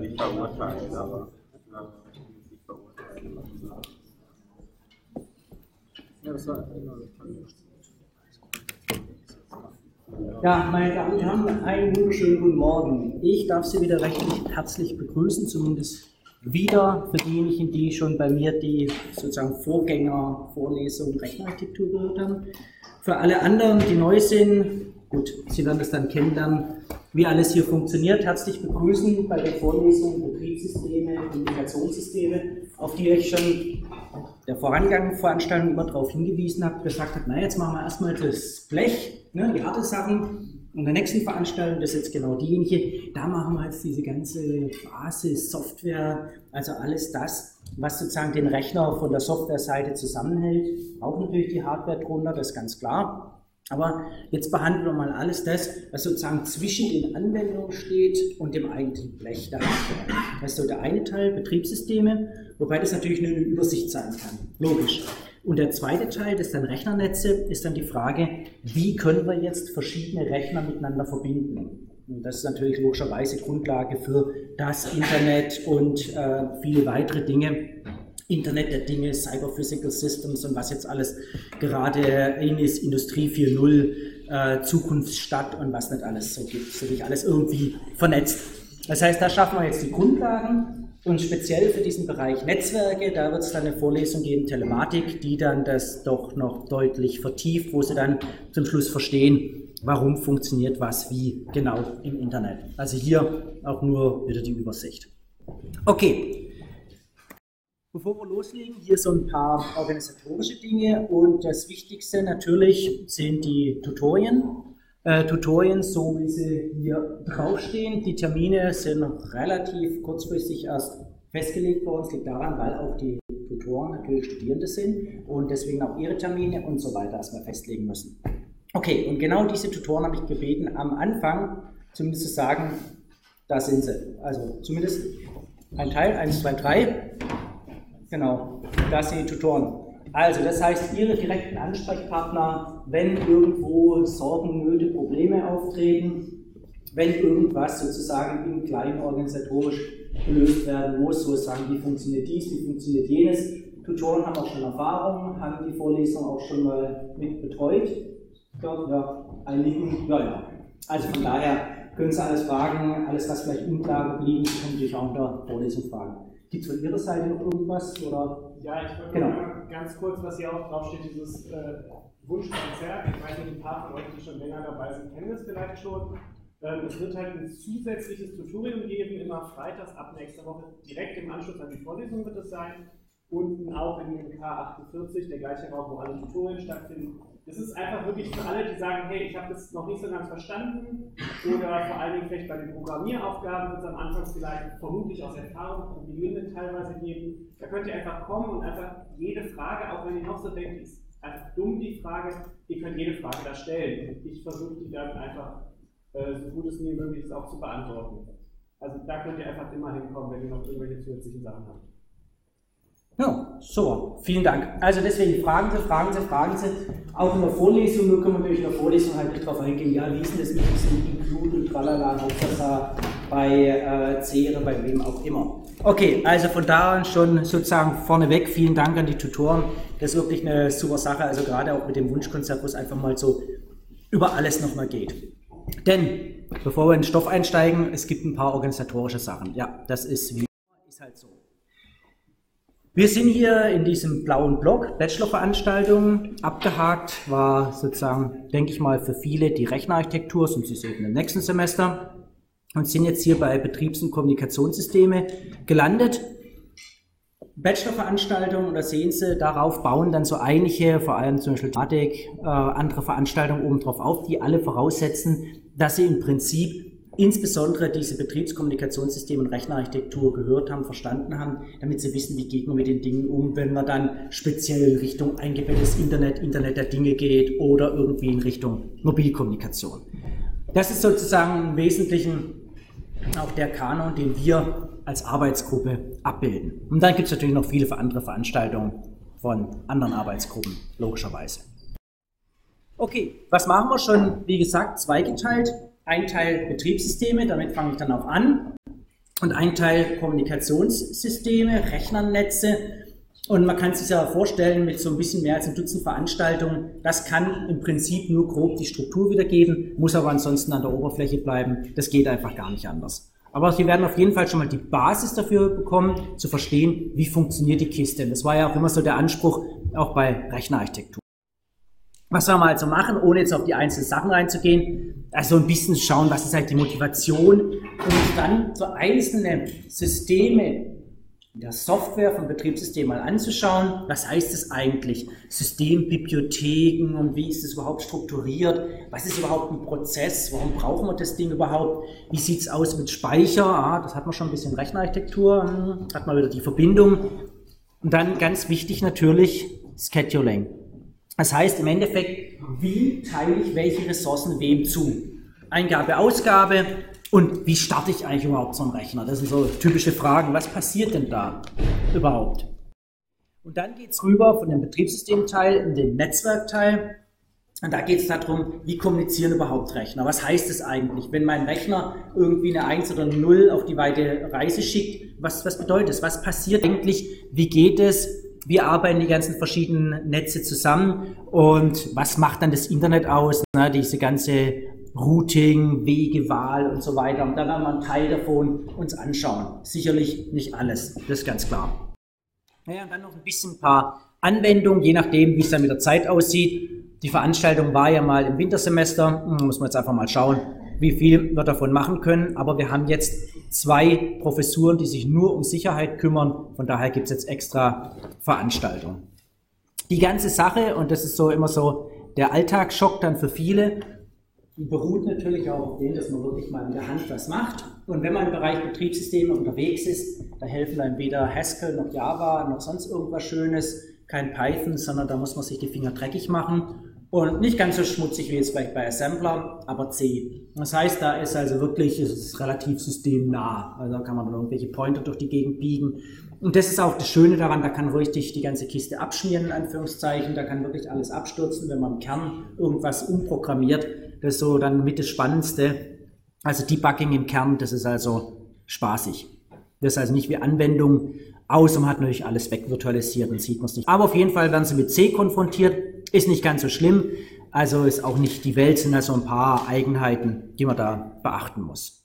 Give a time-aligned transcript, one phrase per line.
[0.00, 0.80] nicht aber äh,
[2.50, 3.30] nicht verurteilen.
[6.22, 6.66] Ja, das war
[10.42, 13.20] Ja, meine Damen und Herren, einen wunderschönen guten Morgen.
[13.22, 16.10] Ich darf Sie wieder recht herzlich begrüßen, zumindest
[16.42, 22.46] wieder für diejenigen, die schon bei mir die sozusagen Vorgängervorlesung Rechenarchitektur gehört haben.
[23.02, 26.64] Für alle anderen, die neu sind, gut, Sie werden das dann kennenlernen,
[27.12, 28.24] wie alles hier funktioniert.
[28.24, 32.42] Herzlich begrüßen bei der Vorlesung Betriebssysteme, Kommunikationssysteme,
[32.76, 33.84] auf die ich schon
[34.46, 38.66] der vorangegangenen Veranstaltung immer darauf hingewiesen habe, gesagt habe, na jetzt machen wir erstmal das
[38.68, 40.60] Blech, ne, die harte Sachen.
[40.74, 44.70] Und der nächsten Veranstaltung, das ist jetzt genau diejenige, da machen wir jetzt diese ganze
[44.90, 50.68] Basis, Software, also alles das, was sozusagen den Rechner von der Softwareseite zusammenhält.
[51.00, 53.33] Auch natürlich die Hardware drunter, das ist ganz klar.
[53.70, 58.70] Aber jetzt behandeln wir mal alles das, was sozusagen zwischen den Anwendungen steht und dem
[58.70, 59.50] eigentlichen Blech.
[59.50, 64.38] Das ist so der eine Teil, Betriebssysteme, wobei das natürlich nur eine Übersicht sein kann.
[64.58, 65.04] Logisch.
[65.44, 68.28] Und der zweite Teil, das dann Rechnernetze, ist dann die Frage,
[68.62, 71.90] wie können wir jetzt verschiedene Rechner miteinander verbinden?
[72.06, 77.70] Und das ist natürlich logischerweise Grundlage für das Internet und äh, viele weitere Dinge,
[78.28, 81.16] Internet der Dinge, Cyber Physical Systems und was jetzt alles
[81.60, 83.94] gerade in ist, Industrie 4.0,
[84.28, 86.72] äh, Zukunftsstadt und was nicht alles so gibt.
[86.72, 88.40] So nicht alles irgendwie vernetzt.
[88.88, 93.30] Das heißt, da schaffen wir jetzt die Grundlagen und speziell für diesen Bereich Netzwerke, da
[93.30, 97.82] wird es dann eine Vorlesung geben, Telematik, die dann das doch noch deutlich vertieft, wo
[97.82, 98.18] Sie dann
[98.52, 102.60] zum Schluss verstehen, warum funktioniert was wie genau im Internet.
[102.78, 105.08] Also hier auch nur wieder die Übersicht.
[105.84, 106.53] Okay,
[107.94, 113.80] Bevor wir loslegen, hier so ein paar organisatorische Dinge und das Wichtigste natürlich sind die
[113.84, 114.42] Tutorien.
[115.04, 118.02] Äh, Tutorien, so wie sie hier draufstehen.
[118.02, 122.06] Die Termine sind relativ kurzfristig erst festgelegt worden.
[122.08, 126.66] Es liegt daran, weil auch die Tutoren natürlich Studierende sind und deswegen auch ihre Termine
[126.66, 128.20] und so weiter erstmal festlegen müssen.
[128.72, 131.62] Okay, und genau diese Tutoren habe ich gebeten, am Anfang
[131.92, 132.72] zumindest zu sagen,
[133.46, 134.16] da sind sie.
[134.20, 135.00] Also zumindest
[135.76, 137.10] ein Teil, 1, 2, 3.
[138.10, 139.84] Genau, das sind die Tutoren.
[140.12, 146.44] Also, das heißt, Ihre direkten Ansprechpartner, wenn irgendwo Sorgen, Nöte, Probleme auftreten,
[146.94, 149.80] wenn irgendwas sozusagen im Kleinen organisatorisch
[150.26, 153.52] gelöst werden muss, so sagen, wie funktioniert dies, wie funktioniert jenes.
[153.84, 157.88] Tutoren haben auch schon Erfahrung, haben die Vorlesung auch schon mal mit betreut.
[157.88, 160.42] Ich glaube, ja, einigen, ja, ja.
[160.88, 161.56] Also von daher
[161.96, 165.14] können Sie alles fragen, alles, was vielleicht unklar geblieben ist, können Sie natürlich auch in
[165.14, 166.16] der Vorlesung fragen.
[166.54, 168.00] Gibt es von Ihrer Seite noch irgendwas?
[168.00, 168.54] Oder?
[168.62, 169.28] Ja, ich wollte genau.
[169.28, 171.82] mal ganz kurz, was hier auch draufsteht, dieses äh,
[172.28, 173.08] Wunschkonzert.
[173.08, 175.82] Ich weiß nicht, ein paar von euch, die schon länger dabei sind, kennen das vielleicht
[175.82, 176.16] schon.
[176.62, 181.32] Ähm, es wird halt ein zusätzliches Tutorium geben, immer freitags ab nächster Woche, direkt im
[181.32, 182.88] Anschluss an die Vorlesung wird es sein.
[183.30, 188.06] Unten auch in dem K48, der gleiche Raum, wo alle Tutorien stattfinden, das ist einfach
[188.06, 191.14] wirklich für alle, die sagen, hey, ich habe das noch nicht so ganz verstanden
[191.46, 195.36] oder vor allen Dingen vielleicht bei den Programmieraufgaben wird es am Anfang vielleicht vermutlich aus
[195.36, 197.54] Erfahrung Probleme teilweise geben.
[197.58, 200.80] Da könnt ihr einfach kommen und einfach jede Frage, auch wenn ihr noch so denkt,
[200.80, 202.34] ist einfach dumm die Frage,
[202.68, 204.16] ihr könnt jede Frage da stellen.
[204.16, 205.66] Und ich versuche die dann einfach
[206.14, 208.26] äh, so gut es mir möglich ist auch zu beantworten.
[208.80, 211.93] Also da könnt ihr einfach immer hinkommen, wenn ihr noch irgendwelche zusätzlichen Sachen habt.
[213.16, 214.66] Ja, so, vielen Dank.
[214.80, 216.66] Also deswegen fragen Sie, fragen Sie, fragen Sie.
[217.12, 220.12] Auch in der Vorlesung, nur können wir in der Vorlesung halt nicht drauf eingehen, ja,
[220.12, 222.96] wie ist denn das mit diesem Include und tralala, Hauptsache
[223.30, 225.62] bei äh, oder bei wem auch immer.
[225.84, 229.64] Okay, also von da an schon sozusagen vorneweg, vielen Dank an die Tutoren.
[230.00, 232.96] Das ist wirklich eine super Sache, also gerade auch mit dem Wunschkonzert, wo es einfach
[232.96, 233.42] mal so
[234.10, 235.14] über alles nochmal geht.
[235.86, 239.54] Denn, bevor wir in den Stoff einsteigen, es gibt ein paar organisatorische Sachen.
[239.54, 240.46] Ja, das ist wie
[240.88, 241.33] ist halt so.
[242.96, 246.36] Wir sind hier in diesem blauen Block, Bachelorveranstaltung.
[246.42, 251.40] Abgehakt war sozusagen, denke ich mal, für viele die Rechnerarchitektur, sind Sie sehen im nächsten
[251.40, 252.14] Semester.
[252.76, 255.26] Und sind jetzt hier bei Betriebs- und Kommunikationssysteme
[255.66, 256.20] gelandet.
[257.56, 262.46] Bachelorveranstaltungen, da sehen Sie, darauf bauen dann so einige, vor allem zum Beispiel Mathematik, äh,
[262.46, 265.46] andere Veranstaltungen oben drauf auf, die alle voraussetzen,
[265.76, 272.12] dass Sie im Prinzip insbesondere diese Betriebskommunikationssysteme und Rechnerarchitektur gehört haben, verstanden haben, damit sie
[272.14, 276.38] wissen, wie geht man mit den Dingen um, wenn man dann speziell Richtung eingebettetes Internet,
[276.40, 280.02] Internet der Dinge geht oder irgendwie in Richtung Mobilkommunikation.
[280.72, 282.54] Das ist sozusagen im Wesentlichen
[283.38, 286.80] auch der Kanon, den wir als Arbeitsgruppe abbilden.
[286.90, 288.92] Und dann gibt es natürlich noch viele andere Veranstaltungen
[289.40, 291.60] von anderen Arbeitsgruppen, logischerweise.
[292.96, 294.46] Okay, was machen wir schon?
[294.46, 295.72] Wie gesagt, zweigeteilt.
[296.06, 298.74] Ein Teil Betriebssysteme, damit fange ich dann auch an.
[299.40, 302.76] und ein Teil Kommunikationssysteme, Rechnernetze.
[303.48, 306.90] Und man kann sich ja vorstellen, mit so ein bisschen mehr als ein Dutzend Veranstaltungen,
[307.02, 311.38] das kann im Prinzip nur grob die Struktur wiedergeben, muss aber ansonsten an der Oberfläche
[311.38, 311.92] bleiben.
[311.94, 313.30] Das geht einfach gar nicht anders.
[313.52, 317.26] Aber Sie werden auf jeden Fall schon mal die Basis dafür bekommen, zu verstehen, wie
[317.26, 318.26] funktioniert die Kiste.
[318.26, 319.64] Das war ja auch immer so der Anspruch,
[319.94, 321.20] auch bei Rechnerarchitektur.
[322.30, 325.96] Was wir mal also machen, ohne jetzt auf die einzelnen Sachen reinzugehen, also ein bisschen
[325.96, 330.94] schauen, was ist halt die Motivation und dann so einzelne Systeme
[331.54, 334.04] der Software vom Betriebssystem mal anzuschauen.
[334.08, 335.28] Was heißt es eigentlich?
[335.48, 338.88] Systembibliotheken und wie ist es überhaupt strukturiert?
[339.10, 340.52] Was ist überhaupt ein Prozess?
[340.52, 342.08] Warum brauchen wir das Ding überhaupt?
[342.30, 343.66] Wie sieht es aus mit Speicher?
[343.66, 347.30] Ah, das hat man schon ein bisschen Rechnerarchitektur, hm, hat man wieder die Verbindung.
[348.02, 349.66] Und dann ganz wichtig natürlich
[349.96, 350.66] Scheduling.
[351.36, 352.43] Das heißt im Endeffekt,
[352.80, 355.22] wie teile ich welche Ressourcen wem zu?
[355.70, 356.84] Eingabe, Ausgabe
[357.30, 359.24] und wie starte ich eigentlich überhaupt so einen Rechner?
[359.24, 360.54] Das sind so typische Fragen.
[360.54, 361.62] Was passiert denn da
[362.14, 362.66] überhaupt?
[363.64, 367.16] Und dann geht es rüber von dem Betriebssystemteil in den Netzwerkteil.
[367.82, 370.24] Und da geht es darum, wie kommunizieren überhaupt Rechner?
[370.24, 373.96] Was heißt es eigentlich, wenn mein Rechner irgendwie eine 1 oder eine 0 auf die
[373.96, 375.42] weite Reise schickt?
[375.42, 376.22] Was, was bedeutet es?
[376.22, 377.44] Was passiert eigentlich?
[377.50, 378.43] Wie geht es?
[378.66, 383.90] Wie arbeiten die ganzen verschiedenen Netze zusammen und was macht dann das Internet aus, ne,
[383.90, 384.74] diese ganze
[385.14, 387.44] Routing, Wegewahl und so weiter.
[387.44, 389.84] Und da werden wir einen Teil davon uns anschauen.
[389.84, 392.12] Sicherlich nicht alles, das ist ganz klar.
[392.86, 395.90] Naja, und dann noch ein bisschen ein paar Anwendungen, je nachdem, wie es dann mit
[395.90, 396.90] der Zeit aussieht.
[397.22, 400.60] Die Veranstaltung war ja mal im Wintersemester, hm, muss man jetzt einfach mal schauen,
[401.04, 402.56] wie viel wir davon machen können.
[402.56, 403.32] Aber wir haben jetzt
[403.70, 406.74] zwei Professuren, die sich nur um Sicherheit kümmern.
[406.74, 409.28] Von daher gibt es jetzt extra Veranstaltungen.
[410.10, 414.00] Die ganze Sache, und das ist so immer so der Alltagsschock dann für viele,
[414.76, 417.84] beruht natürlich auch auf dem, dass man wirklich mal mit der Hand was macht.
[418.06, 422.68] Und wenn man im Bereich Betriebssysteme unterwegs ist, da helfen dann weder Haskell noch Java
[422.68, 427.13] noch sonst irgendwas Schönes, kein Python, sondern da muss man sich die Finger dreckig machen.
[427.34, 430.68] Und nicht ganz so schmutzig wie jetzt vielleicht bei Assembler, aber C.
[430.76, 433.96] Das heißt, da ist also wirklich, es relativ systemnah.
[433.98, 436.20] Also da kann man irgendwelche Pointer durch die Gegend biegen.
[436.60, 439.72] Und das ist auch das Schöne daran, da kann richtig die ganze Kiste abschmieren, in
[439.72, 440.54] Anführungszeichen.
[440.54, 444.06] Da kann wirklich alles abstürzen, wenn man im Kern irgendwas umprogrammiert.
[444.40, 445.96] Das ist so dann mit das Spannendste.
[446.62, 449.48] Also Debugging im Kern, das ist also spaßig.
[450.00, 451.34] Das ist also nicht wie Anwendung
[451.66, 454.08] und man hat natürlich alles wegvirtualisiert und sieht man es nicht.
[454.08, 457.24] Aber auf jeden Fall werden sie mit C konfrontiert ist nicht ganz so schlimm,
[457.70, 461.82] also ist auch nicht die Welt, sind also ein paar Eigenheiten, die man da beachten
[461.82, 462.24] muss.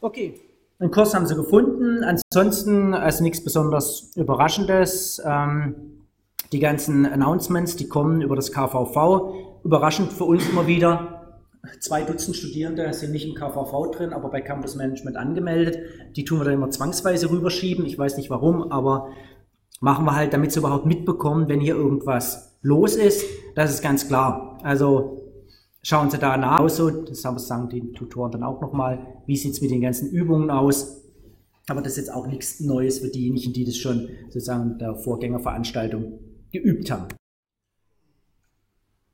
[0.00, 0.40] Okay,
[0.80, 2.04] den Kurs haben Sie gefunden.
[2.04, 5.22] Ansonsten also nichts besonders Überraschendes.
[5.24, 6.02] Ähm,
[6.52, 9.62] die ganzen Announcements, die kommen über das KVV.
[9.64, 11.40] Überraschend für uns immer wieder.
[11.80, 15.78] Zwei Dutzend Studierende sind nicht im KVV drin, aber bei Campus Management angemeldet.
[16.14, 17.84] Die tun wir dann immer zwangsweise rüberschieben.
[17.86, 19.08] Ich weiß nicht warum, aber
[19.80, 23.24] machen wir halt, damit sie überhaupt mitbekommen, wenn hier irgendwas los ist.
[23.54, 24.58] Das ist ganz klar.
[24.62, 25.32] Also
[25.82, 26.68] schauen Sie da nach.
[26.68, 29.22] So, das sagen die Tutoren dann auch nochmal.
[29.26, 31.02] Wie sieht es mit den ganzen Übungen aus?
[31.68, 36.20] Aber das ist jetzt auch nichts Neues für diejenigen, die das schon sozusagen der Vorgängerveranstaltung
[36.52, 37.08] geübt haben.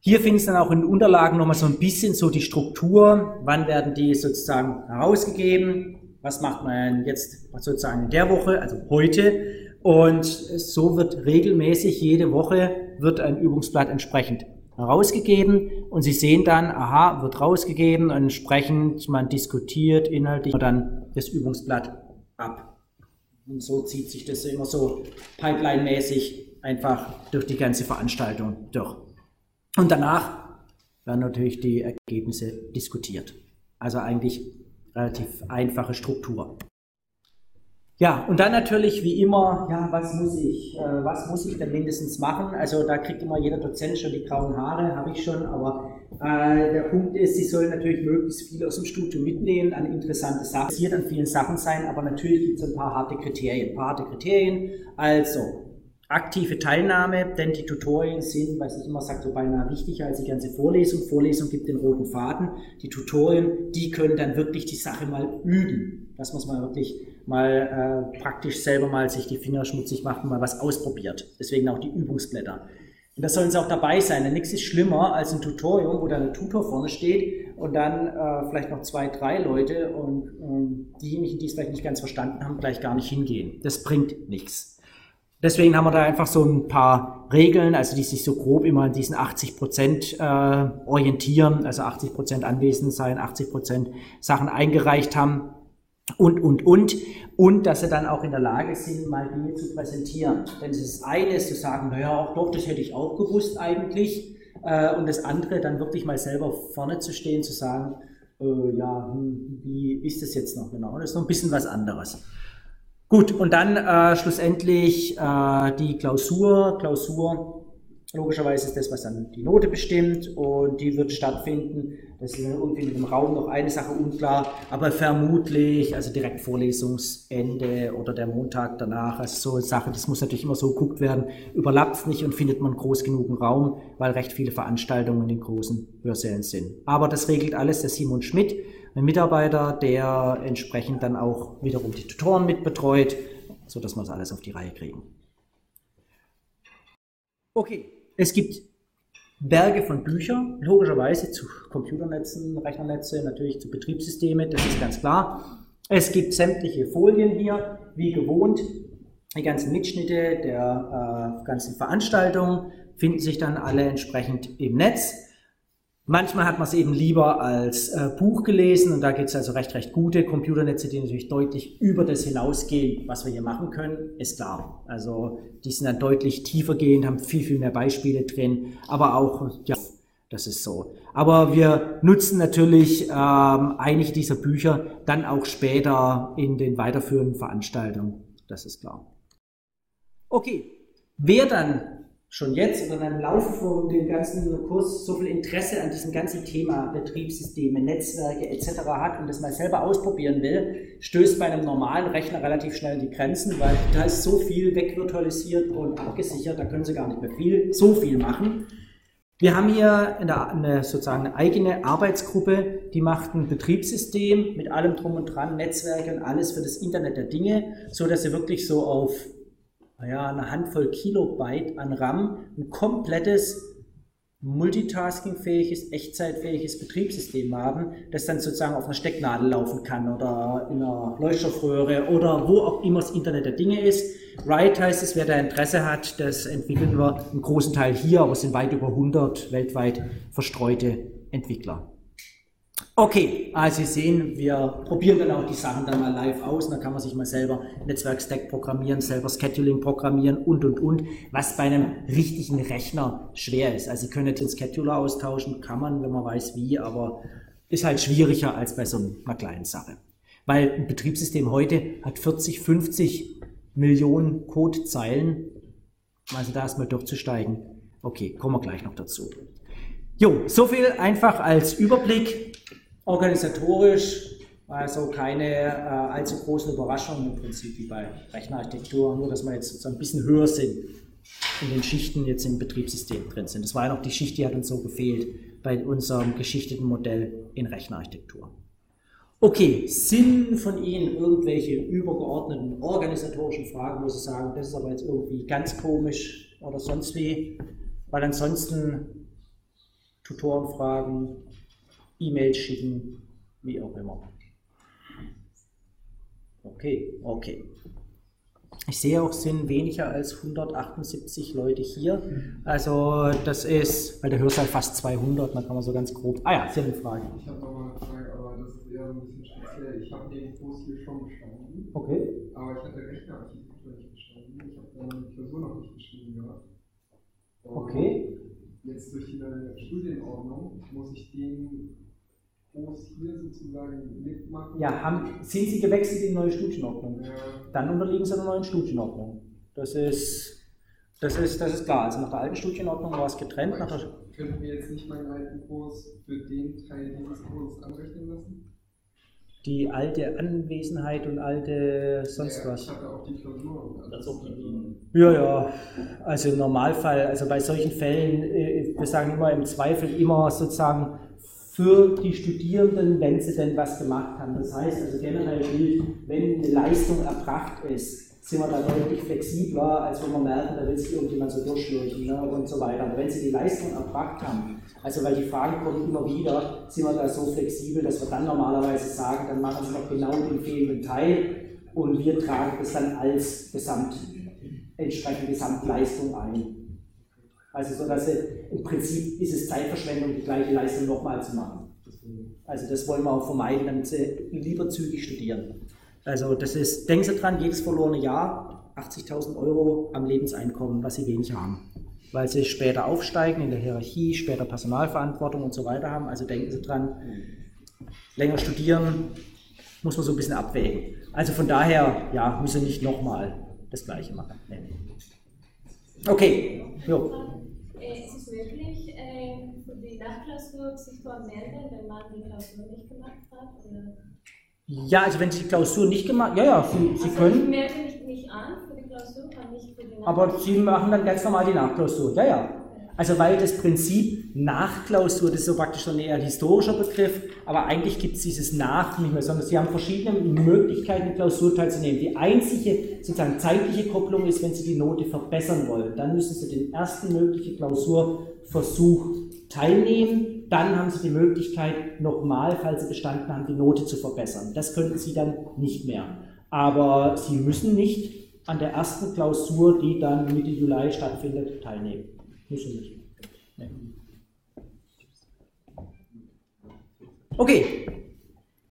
[0.00, 3.38] Hier finden Sie dann auch in den Unterlagen nochmal so ein bisschen so die Struktur.
[3.44, 6.18] Wann werden die sozusagen herausgegeben?
[6.22, 9.71] Was macht man jetzt sozusagen in der Woche, also heute?
[9.82, 14.44] Und so wird regelmäßig jede Woche wird ein Übungsblatt entsprechend
[14.76, 21.28] herausgegeben und Sie sehen dann, aha, wird rausgegeben und entsprechend man diskutiert inhaltlich dann das
[21.28, 21.92] Übungsblatt
[22.36, 22.78] ab.
[23.46, 25.02] Und so zieht sich das immer so
[25.38, 28.96] pipeline-mäßig einfach durch die ganze Veranstaltung durch.
[29.76, 30.42] Und danach
[31.04, 33.34] werden natürlich die Ergebnisse diskutiert.
[33.78, 34.40] Also eigentlich
[34.94, 36.56] relativ einfache Struktur.
[37.98, 41.70] Ja, und dann natürlich wie immer, ja, was muss ich, äh, was muss ich denn
[41.70, 42.54] mindestens machen?
[42.54, 46.72] Also da kriegt immer jeder Dozent schon die grauen Haare, habe ich schon, aber äh,
[46.72, 50.72] der Punkt ist, sie sollen natürlich möglichst viel aus dem Studium mitnehmen an interessante Sachen.
[50.72, 53.70] Es wird an vielen Sachen sein, aber natürlich gibt es ein paar harte Kriterien.
[53.70, 55.40] Ein paar harte Kriterien, also
[56.08, 60.28] aktive Teilnahme, denn die Tutorien sind, was ich immer sage, so beinahe wichtiger als die
[60.28, 61.08] ganze Vorlesung.
[61.08, 62.50] Vorlesung gibt den roten Faden.
[62.82, 66.14] Die Tutorien, die können dann wirklich die Sache mal üben.
[66.18, 66.94] Das muss man wirklich
[67.26, 71.26] mal äh, praktisch selber mal sich die Finger schmutzig machen, mal was ausprobiert.
[71.38, 72.68] Deswegen auch die Übungsblätter.
[73.14, 76.08] Und da sollen sie auch dabei sein, denn nichts ist schlimmer als ein Tutorium, wo
[76.08, 80.98] dann ein Tutor vorne steht und dann äh, vielleicht noch zwei, drei Leute und äh,
[81.00, 83.60] diejenigen, die es vielleicht nicht ganz verstanden haben, gleich gar nicht hingehen.
[83.62, 84.78] Das bringt nichts.
[85.42, 88.84] Deswegen haben wir da einfach so ein paar Regeln, also die sich so grob immer
[88.84, 90.22] an diesen 80 Prozent äh,
[90.86, 95.50] orientieren, also 80 Prozent anwesend sein, 80 Prozent Sachen eingereicht haben
[96.16, 96.96] und, und, und.
[97.36, 100.44] Und dass sie dann auch in der Lage sind, mal Dinge zu präsentieren.
[100.60, 104.36] Denn es ist eines zu sagen, naja, auch doch, das hätte ich auch gewusst eigentlich.
[104.64, 107.94] Äh, und das andere, dann wirklich mal selber vorne zu stehen, zu sagen,
[108.40, 110.98] äh, ja, hm, wie ist das jetzt noch genau?
[110.98, 112.24] Das ist noch ein bisschen was anderes.
[113.08, 116.78] Gut, und dann äh, schlussendlich äh, die Klausur.
[116.78, 117.62] Klausur
[118.14, 121.94] Logischerweise ist das, was dann die Note bestimmt und die wird stattfinden.
[122.22, 127.92] Das ist irgendwie mit dem Raum noch eine Sache unklar, aber vermutlich, also direkt Vorlesungsende
[127.98, 131.24] oder der Montag danach, also so eine Sache, das muss natürlich immer so geguckt werden,
[131.52, 135.98] überlappt es nicht und findet man groß genug Raum, weil recht viele Veranstaltungen in großen
[136.04, 136.76] Hörsälen sind.
[136.86, 138.54] Aber das regelt alles der Simon Schmidt,
[138.94, 143.16] ein Mitarbeiter, der entsprechend dann auch wiederum die Tutoren mitbetreut,
[143.66, 145.02] sodass wir das alles auf die Reihe kriegen.
[147.52, 148.71] Okay, es gibt
[149.44, 155.64] Berge von Büchern, logischerweise zu Computernetzen, Rechnernetze, natürlich zu Betriebssystemen, das ist ganz klar.
[155.88, 158.60] Es gibt sämtliche Folien hier, wie gewohnt.
[159.36, 165.31] Die ganzen Mitschnitte der äh, ganzen Veranstaltungen finden sich dann alle entsprechend im Netz.
[166.04, 169.52] Manchmal hat man es eben lieber als äh, Buch gelesen und da gibt es also
[169.52, 174.18] recht, recht gute Computernetze, die natürlich deutlich über das hinausgehen, was wir hier machen können,
[174.18, 174.82] ist klar.
[174.88, 179.48] Also die sind dann deutlich tiefer gehend, haben viel, viel mehr Beispiele drin, aber auch,
[179.64, 179.76] ja,
[180.28, 180.96] das ist so.
[181.14, 188.24] Aber wir nutzen natürlich ähm, einige dieser Bücher dann auch später in den weiterführenden Veranstaltungen,
[188.48, 189.06] das ist klar.
[190.28, 190.64] Okay,
[191.16, 192.01] wer dann
[192.34, 196.46] schon jetzt oder im Laufe von dem ganzen Kurs so viel Interesse an diesem ganzen
[196.46, 198.86] Thema Betriebssysteme, Netzwerke etc.
[198.86, 203.00] hat und das mal selber ausprobieren will, stößt bei einem normalen Rechner relativ schnell in
[203.00, 207.20] die Grenzen, weil da ist so viel wegvirtualisiert und abgesichert, da können sie gar nicht
[207.20, 208.66] mehr viel, so viel machen.
[209.38, 214.96] Wir haben hier eine, eine, sozusagen eine eigene Arbeitsgruppe, die macht ein Betriebssystem mit allem
[214.96, 218.66] drum und dran, Netzwerke und alles für das Internet der Dinge, so dass sie wirklich
[218.66, 219.12] so auf
[220.02, 223.68] naja, eine Handvoll Kilobyte an RAM ein komplettes
[224.40, 231.16] multitaskingfähiges, echtzeitfähiges Betriebssystem haben, das dann sozusagen auf einer Stecknadel laufen kann oder in einer
[231.20, 234.16] Leuchtstoffröhre oder wo auch immer das Internet der Dinge ist.
[234.44, 238.32] Write heißt es, wer da Interesse hat, das entwickeln wir einen großen Teil hier, aber
[238.32, 240.98] es sind weit über 100 weltweit verstreute
[241.30, 241.91] Entwickler.
[242.94, 246.68] Okay, also Sie sehen, wir probieren dann auch die Sachen dann mal live aus.
[246.68, 251.56] Da kann man sich mal selber Netzwerkstack programmieren, selber Scheduling programmieren und, und, und, was
[251.56, 253.88] bei einem richtigen Rechner schwer ist.
[253.88, 257.22] Also Sie können jetzt den Scheduler austauschen, kann man, wenn man weiß wie, aber
[257.68, 259.96] ist halt schwieriger als bei so einer kleinen Sache.
[260.44, 263.40] Weil ein Betriebssystem heute hat 40, 50
[263.74, 265.50] Millionen Codezeilen.
[266.34, 267.58] Also da erstmal durchzusteigen.
[268.02, 269.30] Okay, kommen wir gleich noch dazu.
[270.22, 272.56] Jo, so viel einfach als Überblick.
[273.06, 274.38] Organisatorisch
[274.68, 279.82] also keine äh, allzu großen Überraschungen im Prinzip wie bei Rechnerarchitektur, nur dass wir jetzt
[279.82, 280.76] so ein bisschen höher sind
[281.60, 283.64] in den Schichten jetzt im Betriebssystem drin sind.
[283.64, 287.50] Das war ja noch die Schicht, die hat uns so gefehlt bei unserem geschichteten Modell
[287.54, 288.48] in Rechnerarchitektur.
[289.40, 295.02] Okay, sind von Ihnen irgendwelche übergeordneten organisatorischen Fragen, wo Sie sagen, das ist aber jetzt
[295.02, 297.58] irgendwie ganz komisch oder sonst wie,
[298.06, 299.21] weil ansonsten
[300.32, 301.36] Tutorenfragen,
[302.18, 303.22] E-Mails schicken,
[303.62, 304.32] wie auch immer.
[306.62, 307.64] Okay, okay.
[308.88, 312.22] Ich sehe auch, es sind weniger als 178 Leute hier.
[312.64, 316.40] Also das ist, weil der Hörsaal fast 200, dann kann man so ganz grob.
[316.44, 317.30] Ah ja, haben eine Frage.
[317.38, 320.02] Ich habe noch mal eine Frage, aber das ist eher so ein bisschen speziell.
[320.02, 321.90] Ich habe den Kurs hier schon bestanden.
[321.92, 322.50] Okay.
[322.54, 324.62] Aber ich hatte Rechnerarchitektur nicht bestanden.
[324.68, 326.64] Ich habe dann die Klausur noch nicht geschrieben gehabt.
[327.64, 328.41] Okay.
[328.84, 331.96] Jetzt durch die neue Studienordnung muss ich den
[332.72, 334.80] Kurs hier sozusagen mitmachen.
[334.80, 337.22] Ja, haben, sind Sie gewechselt in die neue Studienordnung?
[337.22, 337.30] Ja.
[337.72, 339.42] Dann unterliegen Sie der neuen Studienordnung.
[339.74, 340.66] Das ist,
[341.20, 342.06] das ist, das ist klar.
[342.06, 343.78] Also nach der alten Studienordnung war es getrennt.
[343.78, 348.28] Nach der, Könnten wir jetzt nicht meinen alten Kurs für den Teil dieses Kurses anrechnen
[348.28, 348.71] lassen?
[349.64, 352.82] Die alte Anwesenheit und alte sonst ja, was.
[352.82, 354.28] Ich hatte auch die Klausur und alles.
[355.12, 355.72] Ja, ja.
[356.24, 361.18] Also im Normalfall, also bei solchen Fällen, äh, wir sagen immer im Zweifel immer sozusagen
[361.72, 364.56] für die Studierenden, wenn sie denn was gemacht haben.
[364.58, 370.02] Das heißt also generell gilt, wenn eine Leistung erbracht ist, sind wir da deutlich flexibler,
[370.02, 373.04] als wenn wir merken, da will sich irgendjemand so durchschlürchen ne, und so weiter.
[373.04, 377.04] Aber wenn sie die Leistung erbracht haben, also weil die Fragen kommen immer wieder, sind
[377.04, 380.60] wir da so flexibel, dass wir dann normalerweise sagen, dann machen sie noch genau den
[380.60, 384.14] fehlenden Teil und wir tragen das dann als Gesamt,
[384.96, 386.98] entsprechende Gesamtleistung ein.
[387.72, 391.92] Also so, dass im Prinzip ist es Zeitverschwendung, die gleiche Leistung nochmal zu machen.
[392.66, 395.86] Also das wollen wir auch vermeiden, damit sie lieber zügig studieren.
[396.24, 401.26] Also das ist, denken Sie dran, jedes verlorene Jahr 80.000 Euro am Lebenseinkommen, was Sie
[401.26, 401.90] wenig haben.
[402.32, 406.28] Weil Sie später aufsteigen in der Hierarchie, später Personalverantwortung und so weiter haben.
[406.28, 407.16] Also denken Sie dran,
[408.36, 409.32] länger studieren
[410.02, 411.16] muss man so ein bisschen abwägen.
[411.32, 413.54] Also von daher, ja, müssen Sie nicht nochmal
[413.90, 414.58] das Gleiche machen.
[416.28, 417.32] Okay, jo.
[417.98, 422.86] Äh, es ist möglich, äh, für die Nachklausur sich zu anmelden, wenn man die Klausur
[422.86, 423.68] nicht gemacht hat?
[423.84, 424.31] Oder?
[425.06, 427.62] Ja, also wenn Sie die Klausur nicht gemacht ja, ja, Sie, Sie also können.
[427.62, 430.28] Ich melde mich nicht an für die Klausur, kann nicht für die Nachklausur.
[430.28, 432.34] Aber Sie machen dann ganz normal die Nachklausur.
[432.34, 432.68] Ja, ja.
[433.16, 437.86] Also weil das Prinzip Nachklausur, das ist so praktisch schon eher ein historischer Begriff, aber
[437.86, 442.20] eigentlich gibt es dieses Nach nicht mehr, sondern Sie haben verschiedene Möglichkeiten, die Klausur teilzunehmen.
[442.20, 446.14] Die einzige sozusagen zeitliche Kopplung ist, wenn Sie die Note verbessern wollen.
[446.16, 449.36] Dann müssen Sie den ersten möglichen Klausurversuch
[449.68, 450.51] teilnehmen.
[450.72, 454.72] Dann haben Sie die Möglichkeit, nochmal, falls Sie bestanden haben, die Note zu verbessern.
[454.72, 456.38] Das könnten Sie dann nicht mehr.
[456.70, 462.24] Aber Sie müssen nicht an der ersten Klausur, die dann Mitte Juli stattfindet, teilnehmen.
[462.70, 463.20] Müssen nicht.
[467.58, 468.21] Okay,